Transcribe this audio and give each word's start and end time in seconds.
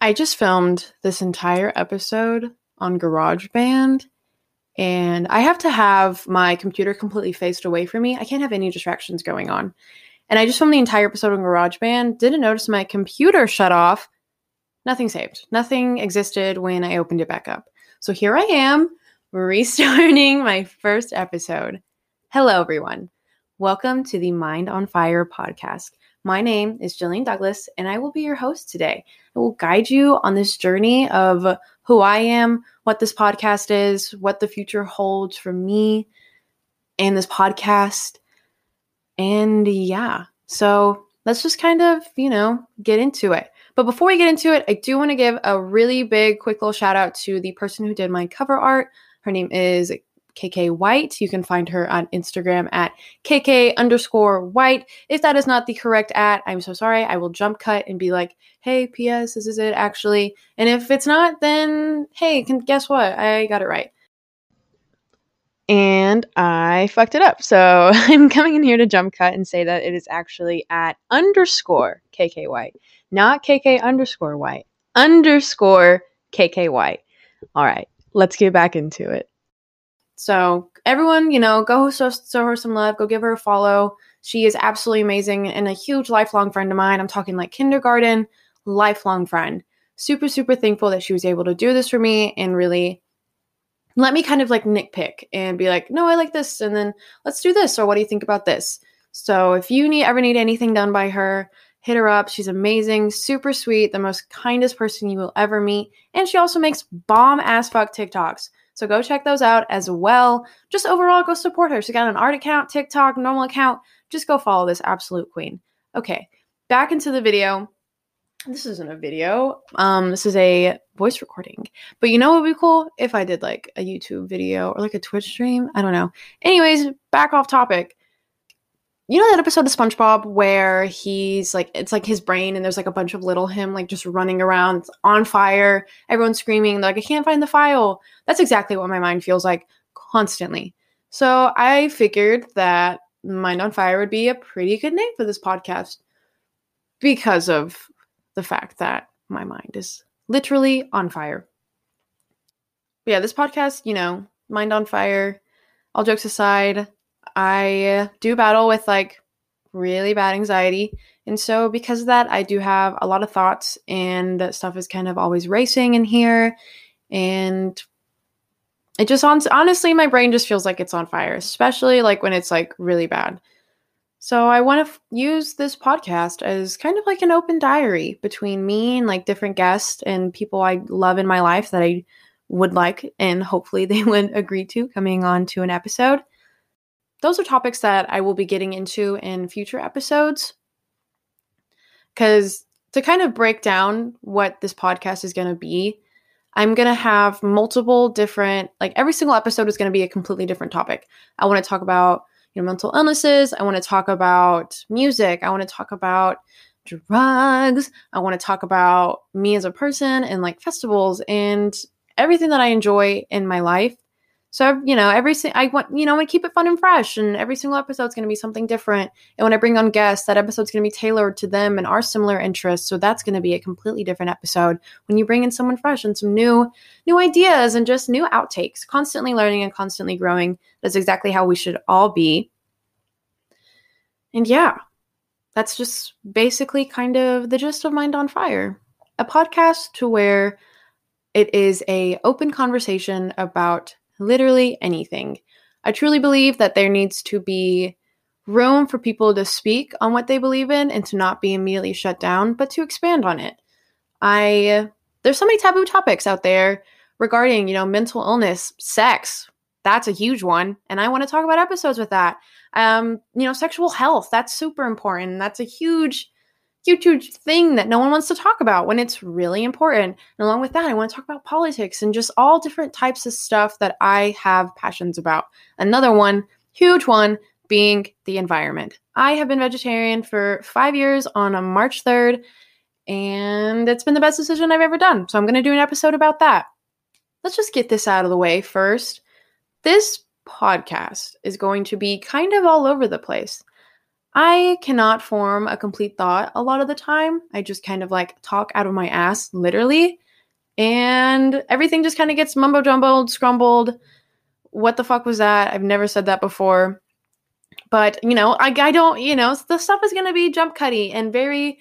I 0.00 0.12
just 0.12 0.36
filmed 0.36 0.92
this 1.02 1.22
entire 1.22 1.72
episode 1.74 2.52
on 2.78 2.98
GarageBand, 2.98 4.04
and 4.76 5.26
I 5.28 5.40
have 5.40 5.58
to 5.58 5.70
have 5.70 6.26
my 6.28 6.54
computer 6.56 6.92
completely 6.92 7.32
faced 7.32 7.64
away 7.64 7.86
from 7.86 8.02
me. 8.02 8.16
I 8.16 8.24
can't 8.24 8.42
have 8.42 8.52
any 8.52 8.70
distractions 8.70 9.22
going 9.22 9.48
on. 9.48 9.72
And 10.28 10.38
I 10.38 10.44
just 10.44 10.58
filmed 10.58 10.74
the 10.74 10.78
entire 10.78 11.06
episode 11.06 11.32
on 11.32 11.38
GarageBand, 11.38 12.18
didn't 12.18 12.42
notice 12.42 12.68
my 12.68 12.84
computer 12.84 13.46
shut 13.46 13.72
off. 13.72 14.08
Nothing 14.84 15.08
saved. 15.08 15.46
Nothing 15.50 15.98
existed 15.98 16.58
when 16.58 16.84
I 16.84 16.98
opened 16.98 17.22
it 17.22 17.28
back 17.28 17.48
up. 17.48 17.64
So 18.00 18.12
here 18.12 18.36
I 18.36 18.42
am, 18.42 18.90
restarting 19.32 20.44
my 20.44 20.64
first 20.64 21.12
episode. 21.14 21.82
Hello, 22.28 22.60
everyone. 22.60 23.08
Welcome 23.58 24.04
to 24.04 24.18
the 24.18 24.32
Mind 24.32 24.68
on 24.68 24.86
Fire 24.86 25.24
podcast. 25.24 25.92
My 26.26 26.40
name 26.40 26.78
is 26.80 26.98
Jillian 26.98 27.24
Douglas, 27.24 27.68
and 27.78 27.86
I 27.86 27.98
will 27.98 28.10
be 28.10 28.22
your 28.22 28.34
host 28.34 28.68
today. 28.68 29.04
I 29.36 29.38
will 29.38 29.52
guide 29.52 29.88
you 29.88 30.18
on 30.24 30.34
this 30.34 30.56
journey 30.56 31.08
of 31.08 31.56
who 31.82 32.00
I 32.00 32.18
am, 32.18 32.64
what 32.82 32.98
this 32.98 33.14
podcast 33.14 33.70
is, 33.70 34.10
what 34.10 34.40
the 34.40 34.48
future 34.48 34.82
holds 34.82 35.36
for 35.36 35.52
me 35.52 36.08
and 36.98 37.16
this 37.16 37.28
podcast. 37.28 38.16
And 39.16 39.68
yeah, 39.68 40.24
so 40.46 41.04
let's 41.26 41.44
just 41.44 41.60
kind 41.60 41.80
of, 41.80 42.02
you 42.16 42.28
know, 42.28 42.58
get 42.82 42.98
into 42.98 43.30
it. 43.30 43.52
But 43.76 43.84
before 43.84 44.08
we 44.08 44.18
get 44.18 44.28
into 44.28 44.52
it, 44.52 44.64
I 44.66 44.74
do 44.74 44.98
want 44.98 45.12
to 45.12 45.14
give 45.14 45.38
a 45.44 45.62
really 45.62 46.02
big, 46.02 46.40
quick 46.40 46.60
little 46.60 46.72
shout 46.72 46.96
out 46.96 47.14
to 47.18 47.38
the 47.38 47.52
person 47.52 47.86
who 47.86 47.94
did 47.94 48.10
my 48.10 48.26
cover 48.26 48.58
art. 48.58 48.88
Her 49.20 49.30
name 49.30 49.52
is 49.52 49.92
KK 50.36 50.76
White. 50.76 51.20
You 51.20 51.28
can 51.28 51.42
find 51.42 51.68
her 51.68 51.90
on 51.90 52.06
Instagram 52.08 52.68
at 52.72 52.92
KK 53.24 53.74
underscore 53.76 54.44
White. 54.44 54.88
If 55.08 55.22
that 55.22 55.36
is 55.36 55.46
not 55.46 55.66
the 55.66 55.74
correct 55.74 56.12
at, 56.14 56.42
I'm 56.46 56.60
so 56.60 56.72
sorry. 56.72 57.04
I 57.04 57.16
will 57.16 57.30
jump 57.30 57.58
cut 57.58 57.84
and 57.88 57.98
be 57.98 58.12
like, 58.12 58.36
hey, 58.60 58.86
P.S., 58.86 59.34
this 59.34 59.46
is 59.46 59.58
it 59.58 59.72
actually. 59.74 60.34
And 60.58 60.68
if 60.68 60.90
it's 60.90 61.06
not, 61.06 61.40
then 61.40 62.06
hey, 62.12 62.44
can, 62.44 62.58
guess 62.58 62.88
what? 62.88 63.18
I 63.18 63.46
got 63.46 63.62
it 63.62 63.68
right. 63.68 63.90
And 65.68 66.24
I 66.36 66.88
fucked 66.92 67.16
it 67.16 67.22
up. 67.22 67.42
So 67.42 67.90
I'm 67.94 68.28
coming 68.28 68.54
in 68.54 68.62
here 68.62 68.76
to 68.76 68.86
jump 68.86 69.14
cut 69.14 69.34
and 69.34 69.46
say 69.46 69.64
that 69.64 69.82
it 69.82 69.94
is 69.94 70.06
actually 70.10 70.64
at 70.70 70.96
underscore 71.10 72.02
KK 72.16 72.48
White, 72.48 72.76
not 73.10 73.44
KK 73.44 73.82
underscore 73.82 74.36
White, 74.36 74.66
underscore 74.94 76.02
KK 76.32 76.70
White. 76.70 77.00
All 77.54 77.64
right, 77.64 77.88
let's 78.12 78.36
get 78.36 78.52
back 78.52 78.76
into 78.76 79.10
it. 79.10 79.28
So 80.16 80.70
everyone, 80.84 81.30
you 81.30 81.38
know, 81.38 81.62
go 81.62 81.90
show, 81.90 82.10
show 82.10 82.44
her 82.44 82.56
some 82.56 82.74
love. 82.74 82.96
Go 82.96 83.06
give 83.06 83.22
her 83.22 83.32
a 83.32 83.38
follow. 83.38 83.96
She 84.22 84.44
is 84.44 84.56
absolutely 84.58 85.02
amazing 85.02 85.48
and 85.48 85.68
a 85.68 85.72
huge 85.72 86.10
lifelong 86.10 86.50
friend 86.50 86.72
of 86.72 86.76
mine. 86.76 86.98
I'm 86.98 87.06
talking 87.06 87.36
like 87.36 87.52
kindergarten, 87.52 88.26
lifelong 88.64 89.26
friend. 89.26 89.62
Super, 89.94 90.28
super 90.28 90.56
thankful 90.56 90.90
that 90.90 91.02
she 91.02 91.12
was 91.12 91.24
able 91.24 91.44
to 91.44 91.54
do 91.54 91.72
this 91.72 91.88
for 91.88 91.98
me 91.98 92.34
and 92.36 92.56
really 92.56 93.02
let 93.94 94.12
me 94.12 94.22
kind 94.22 94.42
of 94.42 94.50
like 94.50 94.64
nitpick 94.64 95.24
and 95.32 95.56
be 95.56 95.68
like, 95.68 95.90
no, 95.90 96.06
I 96.06 96.16
like 96.16 96.32
this, 96.32 96.60
and 96.60 96.76
then 96.76 96.92
let's 97.24 97.40
do 97.40 97.54
this, 97.54 97.78
or 97.78 97.86
what 97.86 97.94
do 97.94 98.02
you 98.02 98.06
think 98.06 98.22
about 98.22 98.44
this? 98.44 98.78
So 99.12 99.54
if 99.54 99.70
you 99.70 99.88
need 99.88 100.04
ever 100.04 100.20
need 100.20 100.36
anything 100.36 100.74
done 100.74 100.92
by 100.92 101.08
her, 101.08 101.50
hit 101.80 101.96
her 101.96 102.06
up. 102.06 102.28
She's 102.28 102.48
amazing, 102.48 103.10
super 103.10 103.54
sweet, 103.54 103.92
the 103.92 103.98
most 103.98 104.28
kindest 104.28 104.76
person 104.76 105.08
you 105.08 105.18
will 105.18 105.32
ever 105.34 105.62
meet, 105.62 105.92
and 106.12 106.28
she 106.28 106.36
also 106.36 106.58
makes 106.58 106.82
bomb 106.82 107.40
ass 107.40 107.70
fuck 107.70 107.94
TikToks. 107.94 108.50
So 108.76 108.86
go 108.86 109.02
check 109.02 109.24
those 109.24 109.40
out 109.40 109.64
as 109.70 109.90
well. 109.90 110.46
Just 110.68 110.84
overall, 110.84 111.22
go 111.24 111.32
support 111.32 111.70
her. 111.70 111.80
She's 111.80 111.94
got 111.94 112.10
an 112.10 112.16
art 112.16 112.34
account, 112.34 112.68
TikTok, 112.68 113.16
normal 113.16 113.44
account. 113.44 113.80
Just 114.10 114.26
go 114.26 114.36
follow 114.36 114.66
this 114.66 114.82
absolute 114.84 115.30
queen. 115.32 115.60
Okay, 115.94 116.28
back 116.68 116.92
into 116.92 117.10
the 117.10 117.22
video. 117.22 117.70
This 118.46 118.66
isn't 118.66 118.90
a 118.90 118.96
video. 118.96 119.62
Um, 119.76 120.10
this 120.10 120.26
is 120.26 120.36
a 120.36 120.78
voice 120.94 121.22
recording. 121.22 121.66
But 122.00 122.10
you 122.10 122.18
know 122.18 122.32
what 122.32 122.42
would 122.42 122.50
be 122.50 122.58
cool 122.60 122.90
if 122.98 123.14
I 123.14 123.24
did 123.24 123.40
like 123.40 123.72
a 123.76 123.84
YouTube 123.84 124.28
video 124.28 124.72
or 124.72 124.82
like 124.82 124.94
a 124.94 125.00
Twitch 125.00 125.24
stream? 125.24 125.70
I 125.74 125.80
don't 125.80 125.92
know. 125.92 126.12
Anyways, 126.42 126.88
back 127.10 127.32
off 127.32 127.48
topic 127.48 127.96
you 129.08 129.20
know 129.20 129.30
that 129.30 129.38
episode 129.38 129.66
of 129.66 129.72
SpongeBob 129.72 130.26
where 130.26 130.84
he's 130.84 131.54
like 131.54 131.70
it's 131.74 131.92
like 131.92 132.04
his 132.04 132.20
brain 132.20 132.56
and 132.56 132.64
there's 132.64 132.76
like 132.76 132.86
a 132.86 132.92
bunch 132.92 133.14
of 133.14 133.22
little 133.22 133.46
him 133.46 133.72
like 133.72 133.86
just 133.86 134.04
running 134.04 134.42
around 134.42 134.84
on 135.04 135.24
fire, 135.24 135.86
everyone's 136.08 136.38
screaming 136.38 136.80
like 136.80 136.98
I 136.98 137.00
can't 137.00 137.24
find 137.24 137.42
the 137.42 137.46
file. 137.46 138.00
That's 138.26 138.40
exactly 138.40 138.76
what 138.76 138.88
my 138.88 138.98
mind 138.98 139.22
feels 139.22 139.44
like 139.44 139.66
constantly. 139.94 140.74
So 141.10 141.52
I 141.56 141.88
figured 141.88 142.46
that 142.56 143.00
Mind 143.22 143.62
on 143.62 143.70
Fire 143.70 143.98
would 143.98 144.10
be 144.10 144.28
a 144.28 144.34
pretty 144.34 144.76
good 144.76 144.92
name 144.92 145.10
for 145.16 145.24
this 145.24 145.40
podcast 145.40 145.98
because 147.00 147.48
of 147.48 147.86
the 148.34 148.42
fact 148.42 148.78
that 148.78 149.08
my 149.28 149.44
mind 149.44 149.70
is 149.74 150.04
literally 150.28 150.88
on 150.92 151.08
fire. 151.08 151.48
But 153.04 153.12
yeah, 153.12 153.20
this 153.20 153.32
podcast, 153.32 153.82
you 153.84 153.94
know, 153.94 154.26
Mind 154.48 154.72
on 154.72 154.84
Fire, 154.86 155.40
all 155.94 156.04
jokes 156.04 156.24
aside, 156.24 156.88
I 157.36 158.10
do 158.20 158.34
battle 158.34 158.66
with 158.66 158.88
like 158.88 159.20
really 159.74 160.14
bad 160.14 160.34
anxiety. 160.34 160.98
And 161.26 161.38
so, 161.38 161.68
because 161.68 162.00
of 162.00 162.06
that, 162.06 162.30
I 162.30 162.42
do 162.42 162.58
have 162.58 162.96
a 163.02 163.06
lot 163.06 163.22
of 163.22 163.30
thoughts, 163.30 163.78
and 163.86 164.40
that 164.40 164.54
stuff 164.54 164.76
is 164.76 164.88
kind 164.88 165.08
of 165.08 165.18
always 165.18 165.48
racing 165.48 165.94
in 165.94 166.04
here. 166.04 166.56
And 167.10 167.80
it 168.98 169.08
just 169.08 169.24
on 169.24 169.40
honestly, 169.50 169.92
my 169.92 170.06
brain 170.06 170.32
just 170.32 170.48
feels 170.48 170.64
like 170.64 170.80
it's 170.80 170.94
on 170.94 171.06
fire, 171.06 171.34
especially 171.34 172.00
like 172.02 172.22
when 172.22 172.32
it's 172.32 172.50
like 172.50 172.74
really 172.78 173.06
bad. 173.06 173.40
So, 174.18 174.46
I 174.48 174.60
want 174.62 174.86
to 174.86 174.92
f- 174.92 175.00
use 175.10 175.54
this 175.54 175.76
podcast 175.76 176.42
as 176.42 176.76
kind 176.76 176.96
of 176.96 177.04
like 177.06 177.22
an 177.22 177.32
open 177.32 177.58
diary 177.58 178.18
between 178.22 178.64
me 178.64 178.98
and 178.98 179.06
like 179.06 179.26
different 179.26 179.56
guests 179.56 180.02
and 180.04 180.32
people 180.32 180.62
I 180.62 180.80
love 180.88 181.18
in 181.18 181.26
my 181.26 181.40
life 181.40 181.72
that 181.72 181.82
I 181.82 182.04
would 182.48 182.72
like, 182.72 183.12
and 183.18 183.42
hopefully 183.42 183.84
they 183.86 184.04
would 184.04 184.30
agree 184.34 184.64
to 184.66 184.88
coming 184.88 185.24
on 185.24 185.44
to 185.46 185.62
an 185.62 185.70
episode 185.70 186.20
those 187.22 187.38
are 187.38 187.44
topics 187.44 187.80
that 187.80 188.10
I 188.10 188.20
will 188.20 188.34
be 188.34 188.44
getting 188.44 188.72
into 188.72 189.18
in 189.22 189.48
future 189.48 189.78
episodes. 189.78 190.54
Because 192.14 192.64
to 192.92 193.02
kind 193.02 193.22
of 193.22 193.34
break 193.34 193.62
down 193.62 194.14
what 194.20 194.60
this 194.60 194.74
podcast 194.74 195.24
is 195.24 195.32
going 195.32 195.48
to 195.48 195.54
be, 195.54 196.00
I'm 196.54 196.74
going 196.74 196.88
to 196.88 196.94
have 196.94 197.42
multiple 197.42 198.08
different, 198.08 198.70
like 198.80 198.92
every 198.96 199.12
single 199.12 199.34
episode 199.34 199.68
is 199.68 199.76
going 199.76 199.90
to 199.90 199.96
be 199.96 200.02
a 200.02 200.08
completely 200.08 200.46
different 200.46 200.72
topic. 200.72 201.06
I 201.38 201.46
want 201.46 201.62
to 201.62 201.68
talk 201.68 201.82
about, 201.82 202.24
you 202.54 202.62
know, 202.62 202.66
mental 202.66 202.92
illnesses. 202.94 203.52
I 203.52 203.62
want 203.62 203.76
to 203.76 203.82
talk 203.82 204.08
about 204.08 204.82
music. 204.88 205.42
I 205.42 205.50
want 205.50 205.62
to 205.62 205.68
talk 205.68 205.92
about 205.92 206.38
drugs. 206.86 207.90
I 208.14 208.20
want 208.20 208.40
to 208.40 208.44
talk 208.44 208.62
about 208.62 209.20
me 209.34 209.56
as 209.56 209.66
a 209.66 209.70
person 209.70 210.24
and 210.24 210.40
like 210.40 210.62
festivals 210.62 211.20
and 211.28 211.76
everything 212.16 212.48
that 212.50 212.60
I 212.62 212.68
enjoy 212.68 213.24
in 213.28 213.46
my 213.46 213.60
life. 213.60 213.96
So 214.56 214.80
you 214.86 214.96
know, 214.96 215.10
every 215.10 215.34
I 215.54 215.66
want 215.66 215.88
you 215.94 216.06
know, 216.06 216.18
I 216.18 216.24
keep 216.24 216.42
it 216.46 216.54
fun 216.54 216.66
and 216.66 216.80
fresh, 216.80 217.18
and 217.18 217.36
every 217.36 217.56
single 217.56 217.78
episode 217.78 218.06
is 218.06 218.14
going 218.14 218.22
to 218.22 218.28
be 218.28 218.34
something 218.34 218.66
different. 218.66 219.10
And 219.36 219.44
when 219.44 219.52
I 219.52 219.58
bring 219.58 219.76
on 219.76 219.90
guests, 219.90 220.26
that 220.26 220.38
episode's 220.38 220.70
going 220.70 220.82
to 220.82 220.90
be 220.90 220.90
tailored 220.90 221.36
to 221.36 221.46
them 221.46 221.76
and 221.76 221.86
our 221.86 222.00
similar 222.00 222.40
interests. 222.40 222.88
So 222.88 222.96
that's 222.96 223.22
going 223.22 223.34
to 223.34 223.42
be 223.42 223.52
a 223.52 223.60
completely 223.60 224.02
different 224.02 224.30
episode 224.30 224.78
when 225.08 225.18
you 225.18 225.26
bring 225.26 225.44
in 225.44 225.50
someone 225.50 225.76
fresh 225.76 226.06
and 226.06 226.16
some 226.16 226.32
new 226.32 226.72
new 227.06 227.18
ideas 227.18 227.74
and 227.74 227.86
just 227.86 228.08
new 228.08 228.26
outtakes. 228.28 228.86
Constantly 228.86 229.34
learning 229.34 229.62
and 229.62 229.74
constantly 229.74 230.16
growing. 230.16 230.56
That's 230.80 230.96
exactly 230.96 231.32
how 231.32 231.44
we 231.44 231.54
should 231.54 231.76
all 231.86 232.08
be. 232.08 232.50
And 234.32 234.46
yeah, 234.46 234.78
that's 235.54 235.76
just 235.76 236.14
basically 236.32 236.86
kind 236.86 237.18
of 237.18 237.50
the 237.50 237.58
gist 237.58 237.84
of 237.84 237.92
Mind 237.92 238.14
on 238.14 238.26
Fire, 238.26 238.80
a 239.18 239.24
podcast 239.26 239.92
to 239.96 240.08
where 240.08 240.58
it 241.34 241.54
is 241.54 241.84
a 241.88 242.18
open 242.24 242.52
conversation 242.52 243.34
about 243.36 243.94
literally 244.18 244.78
anything. 244.80 245.38
I 245.84 245.92
truly 245.92 246.18
believe 246.18 246.58
that 246.58 246.74
there 246.74 246.88
needs 246.88 247.22
to 247.24 247.40
be 247.40 247.96
room 248.46 248.86
for 248.86 248.98
people 248.98 249.34
to 249.34 249.44
speak 249.44 249.92
on 250.00 250.12
what 250.12 250.26
they 250.26 250.38
believe 250.38 250.70
in 250.70 250.90
and 250.90 251.04
to 251.06 251.16
not 251.16 251.40
be 251.40 251.54
immediately 251.54 251.92
shut 251.92 252.20
down, 252.20 252.54
but 252.54 252.70
to 252.70 252.82
expand 252.82 253.24
on 253.24 253.40
it. 253.40 253.54
I 254.22 254.90
there's 255.22 255.38
so 255.38 255.46
many 255.46 255.58
taboo 255.58 255.84
topics 255.84 256.26
out 256.26 256.42
there 256.42 256.84
regarding, 257.18 257.68
you 257.68 257.74
know, 257.74 257.86
mental 257.86 258.22
illness, 258.22 258.72
sex. 258.78 259.50
That's 259.82 260.08
a 260.08 260.12
huge 260.12 260.42
one, 260.42 260.76
and 260.88 261.00
I 261.00 261.08
want 261.08 261.22
to 261.22 261.28
talk 261.28 261.44
about 261.44 261.58
episodes 261.58 261.98
with 261.98 262.10
that. 262.10 262.38
Um, 262.74 263.20
you 263.34 263.44
know, 263.44 263.52
sexual 263.52 263.88
health, 263.88 264.28
that's 264.30 264.52
super 264.52 264.84
important. 264.84 265.38
That's 265.38 265.60
a 265.60 265.64
huge 265.64 266.30
huge, 266.86 267.04
huge 267.04 267.32
thing 267.34 267.74
that 267.74 267.88
no 267.88 267.98
one 267.98 268.10
wants 268.10 268.28
to 268.28 268.34
talk 268.34 268.60
about 268.60 268.86
when 268.86 268.98
it's 268.98 269.22
really 269.22 269.64
important. 269.64 270.16
And 270.38 270.44
along 270.44 270.60
with 270.60 270.72
that, 270.72 270.84
I 270.84 270.94
want 270.94 271.10
to 271.10 271.16
talk 271.16 271.24
about 271.24 271.44
politics 271.44 272.00
and 272.00 272.14
just 272.14 272.30
all 272.36 272.60
different 272.60 272.92
types 272.92 273.26
of 273.26 273.32
stuff 273.32 273.78
that 273.80 273.96
I 274.00 274.34
have 274.40 274.74
passions 274.76 275.18
about. 275.18 275.46
Another 275.78 276.12
one, 276.12 276.44
huge 276.72 277.06
one, 277.06 277.38
being 277.68 278.06
the 278.24 278.38
environment. 278.38 278.98
I 279.16 279.32
have 279.32 279.48
been 279.48 279.58
vegetarian 279.58 280.22
for 280.22 280.60
five 280.62 280.94
years 280.94 281.26
on 281.34 281.54
a 281.54 281.62
March 281.62 282.04
3rd, 282.04 282.44
and 283.08 283.88
it's 283.88 284.04
been 284.04 284.14
the 284.14 284.20
best 284.20 284.36
decision 284.36 284.70
I've 284.70 284.80
ever 284.80 284.98
done. 284.98 285.28
So 285.28 285.38
I'm 285.38 285.44
going 285.44 285.54
to 285.54 285.62
do 285.62 285.72
an 285.72 285.78
episode 285.78 286.14
about 286.14 286.38
that. 286.38 286.66
Let's 287.42 287.56
just 287.56 287.74
get 287.74 287.88
this 287.88 288.06
out 288.06 288.24
of 288.24 288.30
the 288.30 288.36
way 288.36 288.60
first. 288.60 289.22
This 289.82 290.20
podcast 290.48 291.34
is 291.42 291.56
going 291.56 291.84
to 291.84 291.96
be 291.96 292.18
kind 292.18 292.52
of 292.52 292.64
all 292.64 292.86
over 292.86 293.08
the 293.08 293.18
place. 293.18 293.64
I 294.38 294.76
cannot 294.82 295.22
form 295.22 295.66
a 295.66 295.78
complete 295.78 296.18
thought 296.18 296.52
a 296.54 296.62
lot 296.62 296.82
of 296.82 296.88
the 296.88 296.94
time. 296.94 297.40
I 297.54 297.62
just 297.62 297.82
kind 297.82 298.02
of 298.02 298.10
like 298.10 298.36
talk 298.42 298.70
out 298.74 298.86
of 298.86 298.92
my 298.92 299.08
ass, 299.08 299.48
literally. 299.54 300.18
And 300.76 301.64
everything 301.70 302.02
just 302.02 302.18
kind 302.18 302.30
of 302.30 302.36
gets 302.36 302.54
mumbo 302.54 302.82
jumbled, 302.82 303.30
scrumbled. 303.30 303.98
What 304.72 304.98
the 304.98 305.04
fuck 305.04 305.24
was 305.24 305.38
that? 305.38 305.72
I've 305.72 305.82
never 305.82 306.06
said 306.06 306.26
that 306.26 306.42
before. 306.42 307.00
But, 307.90 308.22
you 308.22 308.34
know, 308.34 308.52
I, 308.60 308.74
I 308.76 308.92
don't, 308.92 309.22
you 309.22 309.34
know, 309.34 309.56
the 309.68 309.78
stuff 309.78 310.00
is 310.04 310.12
going 310.12 310.26
to 310.26 310.34
be 310.34 310.52
jump 310.52 310.74
cutty 310.74 311.12
and 311.12 311.32
very 311.32 311.78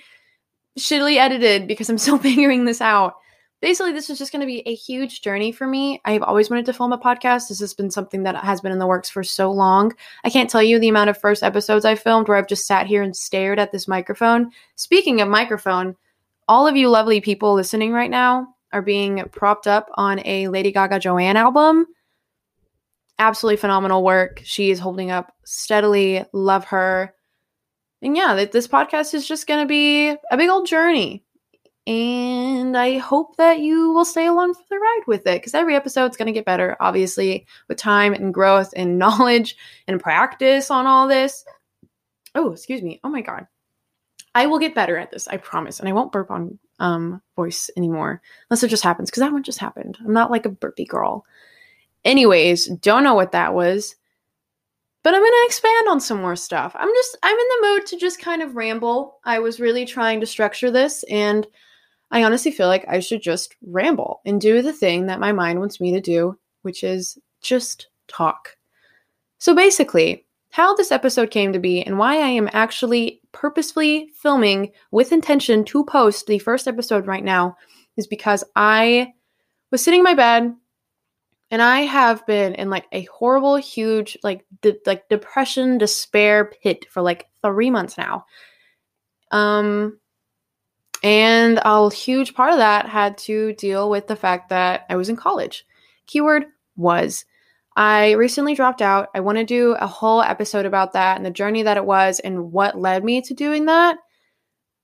shittily 0.79 1.17
edited 1.17 1.67
because 1.67 1.89
I'm 1.89 1.97
still 1.97 2.17
figuring 2.17 2.63
this 2.63 2.79
out 2.79 3.15
basically 3.65 3.91
this 3.91 4.11
is 4.11 4.19
just 4.19 4.31
going 4.31 4.41
to 4.41 4.45
be 4.45 4.61
a 4.67 4.75
huge 4.75 5.23
journey 5.23 5.51
for 5.51 5.65
me. 5.65 5.99
I've 6.05 6.21
always 6.21 6.51
wanted 6.51 6.67
to 6.67 6.73
film 6.73 6.93
a 6.93 6.99
podcast. 6.99 7.47
This 7.47 7.59
has 7.61 7.73
been 7.73 7.89
something 7.89 8.21
that 8.21 8.35
has 8.35 8.61
been 8.61 8.71
in 8.71 8.77
the 8.77 8.85
works 8.85 9.09
for 9.09 9.23
so 9.23 9.51
long. 9.51 9.91
I 10.23 10.29
can't 10.29 10.51
tell 10.51 10.61
you 10.61 10.77
the 10.77 10.87
amount 10.87 11.09
of 11.09 11.17
first 11.17 11.41
episodes 11.41 11.83
i 11.83 11.95
filmed 11.95 12.27
where 12.27 12.37
i've 12.37 12.47
just 12.47 12.67
sat 12.67 12.85
here 12.85 13.01
and 13.01 13.17
stared 13.17 13.57
at 13.57 13.71
this 13.71 13.87
microphone. 13.87 14.51
Speaking 14.75 15.19
of 15.19 15.29
microphone 15.29 15.95
all 16.47 16.67
of 16.67 16.77
you 16.77 16.89
lovely 16.89 17.19
people 17.21 17.55
listening 17.55 17.91
right 17.91 18.11
now 18.11 18.49
are 18.71 18.83
being 18.83 19.23
propped 19.31 19.65
up 19.65 19.89
on 19.95 20.21
a 20.25 20.47
lady 20.47 20.71
gaga 20.71 20.99
joanne 20.99 21.35
album. 21.35 21.87
Absolutely 23.17 23.57
phenomenal 23.57 24.03
work. 24.03 24.43
She 24.43 24.69
is 24.69 24.77
holding 24.77 25.09
up 25.09 25.33
steadily. 25.43 26.23
Love 26.33 26.65
her. 26.65 27.15
And 28.03 28.15
yeah 28.15 28.45
this 28.45 28.67
podcast 28.67 29.15
is 29.15 29.27
just 29.27 29.47
going 29.47 29.61
to 29.61 29.67
be 29.67 30.09
a 30.29 30.37
big 30.37 30.49
old 30.49 30.67
journey 30.67 31.24
and 31.87 32.75
I 32.75 32.97
hope 32.97 33.37
that 33.37 33.59
you 33.59 33.91
will 33.91 34.05
stay 34.05 34.25
along 34.25 34.55
for 34.55 34.63
the 34.69 34.79
ride 34.79 35.03
with 35.05 35.27
it 35.27 35.39
because 35.39 35.53
every 35.53 35.75
episode 35.75 36.09
is 36.09 36.17
going 36.17 36.25
to 36.25 36.31
get 36.31 36.45
better, 36.45 36.75
obviously, 36.79 37.45
with 37.67 37.77
time 37.77 38.13
and 38.13 38.33
growth 38.33 38.73
and 38.75 38.97
knowledge 38.99 39.55
and 39.87 39.99
practice 39.99 40.71
on 40.71 40.87
all 40.87 41.07
this. 41.07 41.45
Oh, 42.33 42.51
excuse 42.51 42.81
me. 42.81 42.99
Oh 43.03 43.09
my 43.09 43.21
God. 43.21 43.45
I 44.33 44.47
will 44.47 44.59
get 44.59 44.75
better 44.75 44.97
at 44.97 45.11
this, 45.11 45.27
I 45.27 45.37
promise. 45.37 45.79
And 45.79 45.87
I 45.87 45.93
won't 45.93 46.11
burp 46.11 46.31
on 46.31 46.59
um, 46.79 47.21
voice 47.35 47.69
anymore 47.77 48.21
unless 48.49 48.63
it 48.63 48.69
just 48.69 48.83
happens 48.83 49.09
because 49.09 49.21
that 49.21 49.31
one 49.31 49.43
just 49.43 49.59
happened. 49.59 49.97
I'm 50.03 50.11
not 50.11 50.31
like 50.31 50.45
a 50.45 50.49
burpy 50.49 50.85
girl. 50.85 51.23
Anyways, 52.03 52.67
don't 52.67 53.03
know 53.03 53.15
what 53.15 53.31
that 53.31 53.53
was. 53.53 53.95
But 55.03 55.13
I'm 55.13 55.21
going 55.21 55.31
to 55.31 55.45
expand 55.45 55.87
on 55.87 56.01
some 56.01 56.19
more 56.19 56.35
stuff. 56.35 56.75
I'm 56.75 56.89
just, 56.89 57.17
I'm 57.21 57.37
in 57.37 57.47
the 57.47 57.67
mood 57.67 57.85
to 57.85 57.97
just 57.97 58.19
kind 58.19 58.41
of 58.41 58.55
ramble. 58.55 59.19
I 59.23 59.37
was 59.37 59.59
really 59.59 59.85
trying 59.85 60.19
to 60.19 60.25
structure 60.25 60.71
this 60.71 61.03
and 61.03 61.45
I 62.15 62.23
honestly 62.23 62.49
feel 62.49 62.67
like 62.67 62.85
I 62.87 63.01
should 63.01 63.21
just 63.21 63.57
ramble 63.61 64.21
and 64.25 64.39
do 64.39 64.61
the 64.61 64.71
thing 64.71 65.07
that 65.07 65.19
my 65.19 65.33
mind 65.33 65.59
wants 65.59 65.81
me 65.81 65.91
to 65.91 65.99
do, 65.99 66.39
which 66.61 66.81
is 66.81 67.17
just 67.41 67.89
talk. 68.07 68.55
So 69.37 69.53
basically, 69.53 70.25
how 70.49 70.73
this 70.73 70.93
episode 70.93 71.29
came 71.29 71.51
to 71.51 71.59
be 71.59 71.81
and 71.81 71.99
why 71.99 72.15
I 72.15 72.29
am 72.29 72.49
actually 72.53 73.19
purposefully 73.33 74.11
filming 74.15 74.71
with 74.91 75.11
intention 75.11 75.65
to 75.65 75.83
post 75.83 76.27
the 76.27 76.39
first 76.39 76.69
episode 76.69 77.05
right 77.05 77.23
now 77.23 77.57
is 77.97 78.07
because 78.07 78.45
I 78.55 79.11
was 79.71 79.83
sitting 79.83 79.99
in 79.99 80.05
my 80.05 80.13
bed 80.13 80.55
and 81.51 81.61
I 81.61 81.81
have 81.81 82.25
been 82.25 82.55
in 82.55 82.69
like 82.69 82.85
a 82.93 83.03
horrible, 83.11 83.57
huge, 83.57 84.17
like 84.23 84.45
de- 84.61 84.79
like 84.85 85.09
depression, 85.09 85.77
despair 85.77 86.45
pit 86.63 86.85
for 86.89 87.01
like 87.01 87.27
three 87.43 87.69
months 87.69 87.97
now. 87.97 88.25
Um, 89.31 89.99
and 91.05 91.59
a 91.63 91.93
huge 91.93 92.33
part 92.33 92.51
of 92.51 92.57
that 92.57 92.89
had 92.89 93.15
to 93.19 93.53
deal 93.53 93.91
with 93.91 94.07
the 94.07 94.15
fact 94.15 94.49
that 94.49 94.87
I 94.89 94.95
was 94.95 95.07
in 95.07 95.15
college. 95.15 95.63
Keyword 96.07 96.45
was. 96.75 97.25
I 97.75 98.13
recently 98.13 98.55
dropped 98.55 98.81
out. 98.81 99.09
I 99.13 99.19
want 99.19 99.37
to 99.37 99.43
do 99.43 99.73
a 99.73 99.85
whole 99.85 100.23
episode 100.23 100.65
about 100.65 100.93
that 100.93 101.17
and 101.17 101.23
the 101.23 101.29
journey 101.29 101.61
that 101.61 101.77
it 101.77 101.85
was 101.85 102.19
and 102.21 102.51
what 102.51 102.79
led 102.79 103.03
me 103.03 103.21
to 103.21 103.35
doing 103.35 103.65
that. 103.65 103.97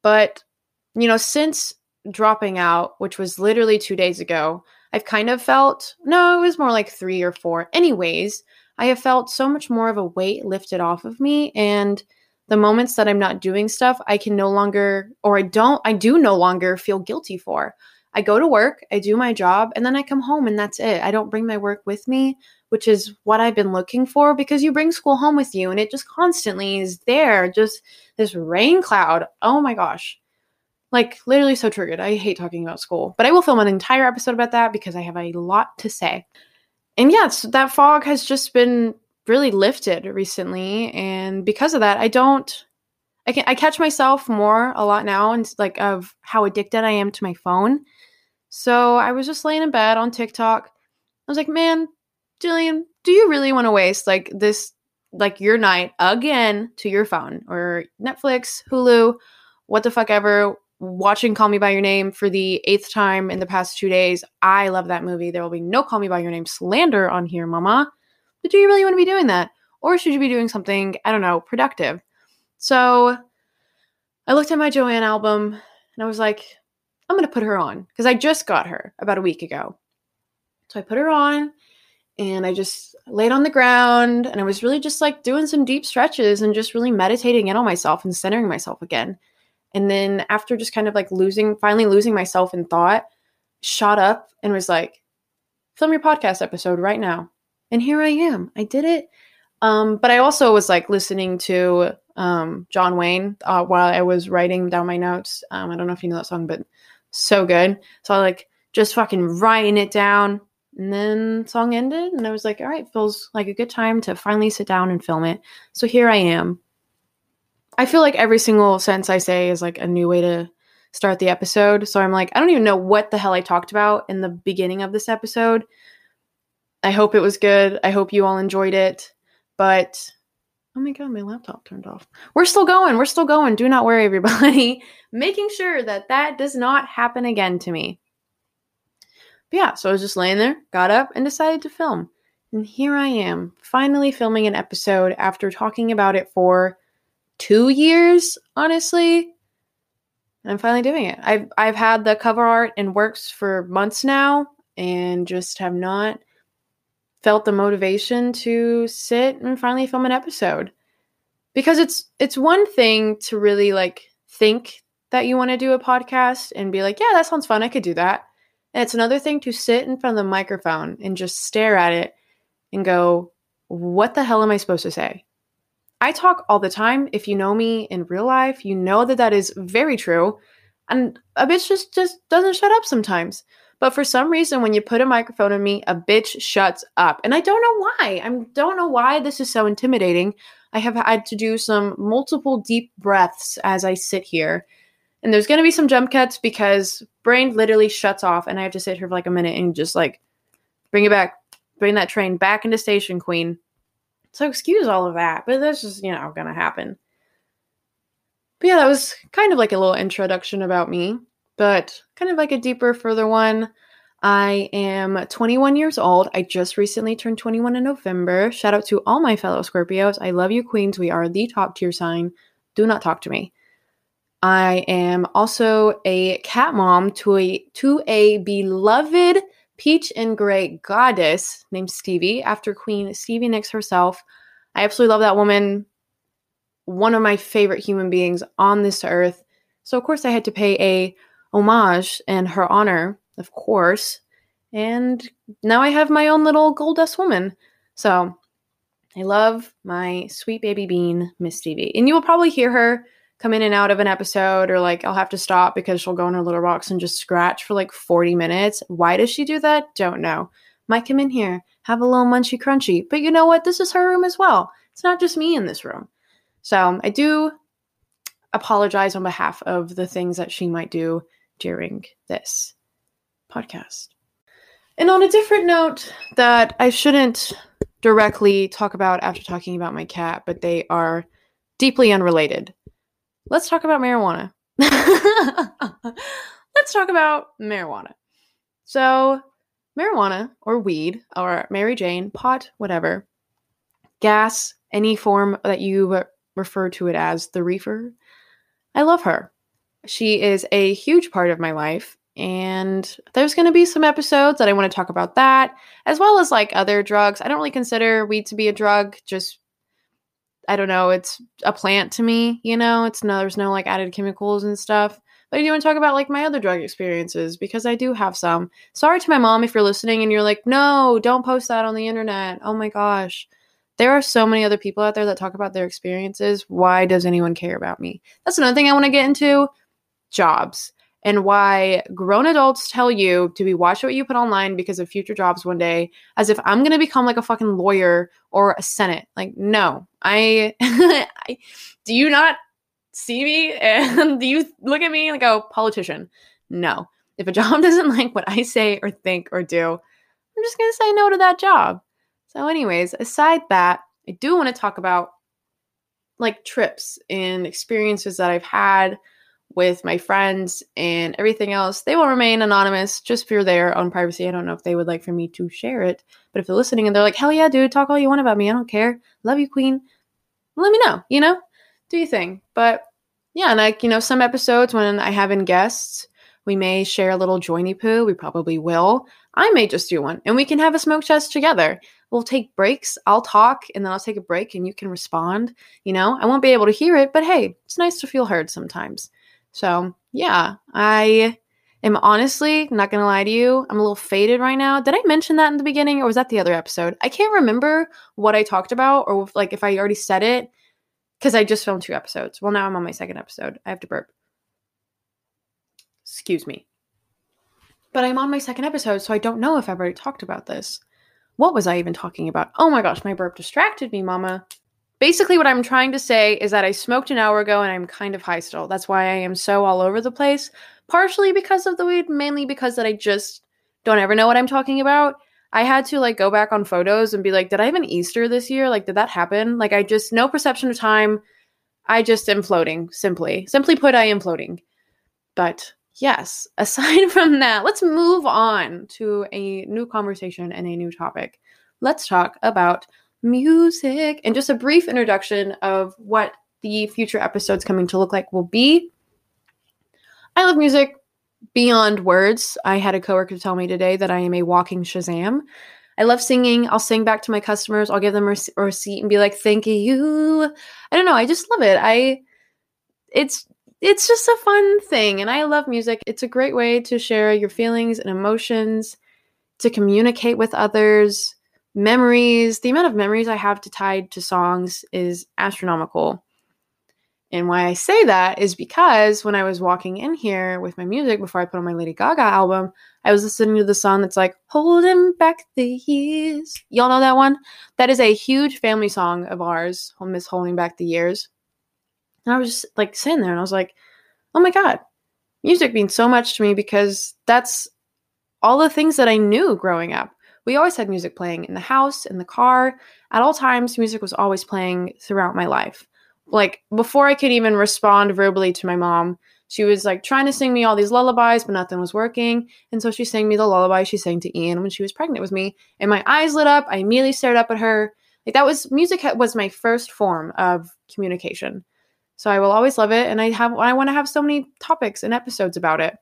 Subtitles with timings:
[0.03, 0.43] But,
[0.93, 1.73] you know, since
[2.11, 4.63] dropping out, which was literally two days ago,
[4.93, 7.67] I've kind of felt no, it was more like three or four.
[7.73, 8.43] Anyways,
[8.77, 11.51] I have felt so much more of a weight lifted off of me.
[11.55, 12.03] And
[12.51, 15.93] the moments that I'm not doing stuff, I can no longer, or I don't, I
[15.93, 17.75] do no longer feel guilty for.
[18.13, 20.77] I go to work, I do my job, and then I come home and that's
[20.77, 21.01] it.
[21.01, 22.37] I don't bring my work with me,
[22.67, 25.79] which is what I've been looking for because you bring school home with you and
[25.79, 27.81] it just constantly is there, just
[28.17, 29.27] this rain cloud.
[29.41, 30.19] Oh my gosh.
[30.91, 32.01] Like literally so triggered.
[32.01, 34.97] I hate talking about school, but I will film an entire episode about that because
[34.97, 36.27] I have a lot to say.
[36.97, 38.93] And yes, that fog has just been
[39.27, 42.65] really lifted recently and because of that i don't
[43.27, 46.91] i can i catch myself more a lot now and like of how addicted i
[46.91, 47.81] am to my phone.
[48.49, 50.67] So i was just laying in bed on tiktok.
[50.67, 51.87] I was like man
[52.41, 54.73] jillian do you really want to waste like this
[55.13, 59.13] like your night again to your phone or netflix hulu
[59.67, 63.39] what the fuck ever watching call me by your name for the eighth time in
[63.39, 64.23] the past two days?
[64.41, 65.29] I love that movie.
[65.29, 67.91] There will be no call me by your name slander on here mama
[68.41, 69.51] but do you really want to be doing that?
[69.81, 72.01] Or should you be doing something, I don't know, productive?
[72.57, 73.17] So
[74.27, 76.45] I looked at my Joanne album and I was like,
[77.09, 79.75] I'm going to put her on because I just got her about a week ago.
[80.69, 81.51] So I put her on
[82.19, 85.65] and I just laid on the ground and I was really just like doing some
[85.65, 89.17] deep stretches and just really meditating in on myself and centering myself again.
[89.73, 93.05] And then after just kind of like losing, finally losing myself in thought,
[93.61, 95.01] shot up and was like,
[95.75, 97.30] film your podcast episode right now
[97.71, 98.51] and here I am.
[98.55, 99.09] I did it.
[99.61, 104.29] Um, but I also was like listening to um, John Wayne uh, while I was
[104.29, 105.43] writing down my notes.
[105.51, 106.61] Um, I don't know if you know that song, but
[107.11, 107.79] so good.
[108.03, 110.41] So I like just fucking writing it down.
[110.77, 113.99] And then song ended, and I was like, all right, feels like a good time
[114.01, 115.41] to finally sit down and film it.
[115.73, 116.59] So here I am.
[117.77, 120.49] I feel like every single sentence I say is like a new way to
[120.93, 121.87] start the episode.
[121.87, 124.29] So I'm like, I don't even know what the hell I talked about in the
[124.29, 125.63] beginning of this episode.
[126.83, 127.79] I hope it was good.
[127.83, 129.11] I hope you all enjoyed it.
[129.57, 130.11] But
[130.75, 132.07] oh my god, my laptop turned off.
[132.33, 132.97] We're still going.
[132.97, 133.55] We're still going.
[133.55, 134.83] Do not worry, everybody.
[135.11, 137.99] Making sure that that does not happen again to me.
[139.51, 142.09] But yeah, so I was just laying there, got up, and decided to film.
[142.53, 146.77] And here I am, finally filming an episode after talking about it for
[147.37, 149.33] two years, honestly.
[150.45, 151.19] I'm finally doing it.
[151.21, 156.19] I've I've had the cover art in works for months now and just have not
[157.23, 160.71] felt the motivation to sit and finally film an episode
[161.53, 165.79] because it's it's one thing to really like think that you want to do a
[165.79, 168.23] podcast and be like yeah that sounds fun i could do that
[168.73, 171.93] and it's another thing to sit in front of the microphone and just stare at
[171.93, 172.13] it
[172.73, 173.31] and go
[173.67, 175.23] what the hell am i supposed to say
[176.01, 177.07] I talk all the time.
[177.13, 180.39] If you know me in real life, you know that that is very true.
[180.89, 183.43] And a bitch just just doesn't shut up sometimes.
[183.81, 187.19] But for some reason, when you put a microphone on me, a bitch shuts up.
[187.23, 188.21] And I don't know why.
[188.23, 190.35] I don't know why this is so intimidating.
[190.71, 194.67] I have had to do some multiple deep breaths as I sit here.
[195.23, 198.63] And there's going to be some jump cuts because brain literally shuts off and I
[198.63, 200.21] have to sit here for like a minute and just like
[200.91, 201.37] bring it back,
[201.79, 203.57] bring that train back into station, queen.
[204.31, 206.99] So excuse all of that, but this is, you know, going to happen.
[208.59, 211.17] But yeah, that was kind of like a little introduction about me
[211.61, 213.69] but kind of like a deeper, further one.
[214.23, 216.27] I am 21 years old.
[216.33, 218.51] I just recently turned 21 in November.
[218.51, 220.17] Shout out to all my fellow Scorpios.
[220.19, 220.97] I love you, Queens.
[220.97, 222.31] We are the top tier sign.
[222.73, 223.53] Do not talk to me.
[224.41, 229.43] I am also a cat mom to a to a beloved
[229.77, 234.23] peach and gray goddess named Stevie, after Queen Stevie Nicks herself.
[234.73, 235.85] I absolutely love that woman.
[236.85, 239.43] One of my favorite human beings on this earth.
[239.83, 241.15] So of course I had to pay a
[241.53, 244.19] homage and her honor, of course.
[244.73, 245.27] And
[245.63, 247.55] now I have my own little gold dust woman.
[247.95, 248.37] So
[249.15, 251.95] I love my sweet baby bean, Miss Stevie.
[251.95, 253.05] And you will probably hear her
[253.39, 256.13] come in and out of an episode, or like I'll have to stop because she'll
[256.13, 258.83] go in her little box and just scratch for like 40 minutes.
[258.87, 259.93] Why does she do that?
[259.95, 260.51] Don't know.
[260.87, 263.03] Might come in here, have a little munchy crunchy.
[263.09, 263.63] But you know what?
[263.63, 264.71] This is her room as well.
[264.93, 266.07] It's not just me in this room.
[266.61, 267.51] So I do
[268.53, 271.23] apologize on behalf of the things that she might do
[271.61, 272.73] during this
[273.49, 274.09] podcast.
[274.97, 277.53] And on a different note, that I shouldn't
[278.01, 281.25] directly talk about after talking about my cat, but they are
[281.77, 282.73] deeply unrelated.
[283.49, 284.51] Let's talk about marijuana.
[284.79, 285.71] Let's
[286.91, 288.13] talk about marijuana.
[288.85, 289.41] So,
[289.97, 293.27] marijuana or weed or Mary Jane, pot, whatever,
[294.19, 296.23] gas, any form that you
[296.55, 298.13] refer to it as, the reefer.
[298.95, 299.51] I love her.
[300.05, 302.17] She is a huge part of my life.
[302.37, 306.17] And there's going to be some episodes that I want to talk about that, as
[306.19, 307.41] well as like other drugs.
[307.41, 309.59] I don't really consider weed to be a drug, just
[310.67, 313.87] I don't know, it's a plant to me, you know, it's no, there's no like
[313.87, 315.19] added chemicals and stuff.
[315.49, 318.13] But I do want to talk about like my other drug experiences because I do
[318.13, 318.71] have some.
[318.93, 321.93] Sorry to my mom if you're listening and you're like, no, don't post that on
[321.93, 322.59] the internet.
[322.63, 323.49] Oh my gosh.
[323.97, 326.65] There are so many other people out there that talk about their experiences.
[326.69, 328.21] Why does anyone care about me?
[328.45, 329.67] That's another thing I want to get into
[330.31, 330.91] jobs
[331.23, 335.07] and why grown adults tell you to be watch what you put online because of
[335.07, 338.75] future jobs one day as if i'm going to become like a fucking lawyer or
[338.77, 339.27] a senate.
[339.35, 340.07] Like no.
[340.21, 341.57] I, I
[342.05, 342.57] do you not
[343.13, 343.73] see me?
[343.81, 346.29] And do you look at me like a politician?
[346.69, 347.07] No.
[347.37, 350.91] If a job doesn't like what i say or think or do i'm just going
[350.91, 352.01] to say no to that job.
[352.47, 355.31] So anyways aside that i do want to talk about
[356.37, 359.17] like trips and experiences that i've had
[359.75, 364.47] with my friends and everything else, they will remain anonymous just for their own privacy.
[364.47, 366.75] I don't know if they would like for me to share it, but if they're
[366.75, 368.69] listening and they're like, hell yeah, dude, talk all you want about me.
[368.69, 369.19] I don't care.
[369.43, 370.01] Love you, queen.
[370.75, 371.59] Let me know, you know?
[372.09, 372.61] Do your thing.
[372.73, 373.03] But
[373.53, 376.27] yeah, and like, you know, some episodes when I have in guests,
[376.65, 378.25] we may share a little joiny poo.
[378.25, 379.25] We probably will.
[379.55, 381.99] I may just do one and we can have a smoke test together.
[382.29, 383.17] We'll take breaks.
[383.25, 385.75] I'll talk and then I'll take a break and you can respond.
[386.05, 388.45] You know, I won't be able to hear it, but hey, it's nice to feel
[388.45, 389.29] heard sometimes.
[389.71, 391.57] So, yeah, I
[392.03, 393.85] am honestly not to lie to you.
[393.89, 394.99] I'm a little faded right now.
[394.99, 397.17] Did I mention that in the beginning or was that the other episode?
[397.21, 400.69] I can't remember what I talked about or if, like if I already said it
[401.39, 402.61] because I just filmed two episodes.
[402.61, 403.79] Well, now I'm on my second episode.
[403.85, 404.27] I have to burp.
[406.23, 406.85] Excuse me.
[408.13, 410.65] But I'm on my second episode, so I don't know if I've already talked about
[410.65, 410.99] this.
[411.55, 412.71] What was I even talking about?
[412.77, 414.65] Oh my gosh, my burp distracted me, mama
[415.21, 418.07] basically what I'm trying to say is that I smoked an hour ago and I'm
[418.07, 418.87] kind of high still.
[418.87, 420.71] That's why I am so all over the place.
[421.07, 423.61] Partially because of the weed, mainly because that I just
[424.03, 425.35] don't ever know what I'm talking about.
[425.73, 428.03] I had to like go back on photos and be like, did I have an
[428.03, 428.89] Easter this year?
[428.89, 429.77] Like, did that happen?
[429.77, 431.39] Like, I just no perception of time.
[432.07, 433.67] I just am floating, simply.
[433.67, 434.81] Simply put, I am floating.
[435.55, 441.11] But yes, aside from that, let's move on to a new conversation and a new
[441.11, 441.59] topic.
[442.01, 443.05] Let's talk about
[443.43, 448.51] music and just a brief introduction of what the future episodes coming to look like
[448.51, 449.11] will be.
[450.55, 451.15] I love music
[451.73, 452.77] beyond words.
[452.83, 455.61] I had a coworker tell me today that I am a walking Shazam.
[456.17, 456.89] I love singing.
[456.89, 458.09] I'll sing back to my customers.
[458.09, 460.73] I'll give them a receipt and be like, "Thank you."
[461.11, 461.33] I don't know.
[461.33, 461.97] I just love it.
[462.01, 462.41] I
[463.31, 463.67] it's
[464.01, 466.21] it's just a fun thing and I love music.
[466.27, 469.17] It's a great way to share your feelings and emotions,
[469.79, 471.55] to communicate with others
[471.93, 476.43] memories, the amount of memories I have to tied to songs is astronomical.
[477.53, 481.03] And why I say that is because when I was walking in here with my
[481.03, 482.93] music before I put on my Lady Gaga album,
[483.25, 486.73] I was listening to the song that's like Holding Back the Years.
[486.89, 487.57] Y'all know that one?
[487.97, 491.49] That is a huge family song of ours, Miss Holding Back the Years.
[492.45, 493.93] And I was just like sitting there and I was like,
[494.55, 494.99] oh my God,
[495.61, 497.87] music means so much to me because that's
[498.61, 500.31] all the things that I knew growing up.
[500.71, 502.97] We always had music playing in the house, in the car.
[503.29, 506.07] At all times, music was always playing throughout my life.
[506.47, 509.37] Like before I could even respond verbally to my mom,
[509.67, 512.69] she was like trying to sing me all these lullabies, but nothing was working.
[512.93, 515.41] And so she sang me the lullaby she sang to Ian when she was pregnant
[515.41, 515.75] with me.
[515.99, 516.85] And my eyes lit up.
[516.87, 518.13] I immediately stared up at her.
[518.45, 521.83] Like that was music was my first form of communication.
[522.37, 523.27] So I will always love it.
[523.27, 526.15] And I have I want to have so many topics and episodes about it.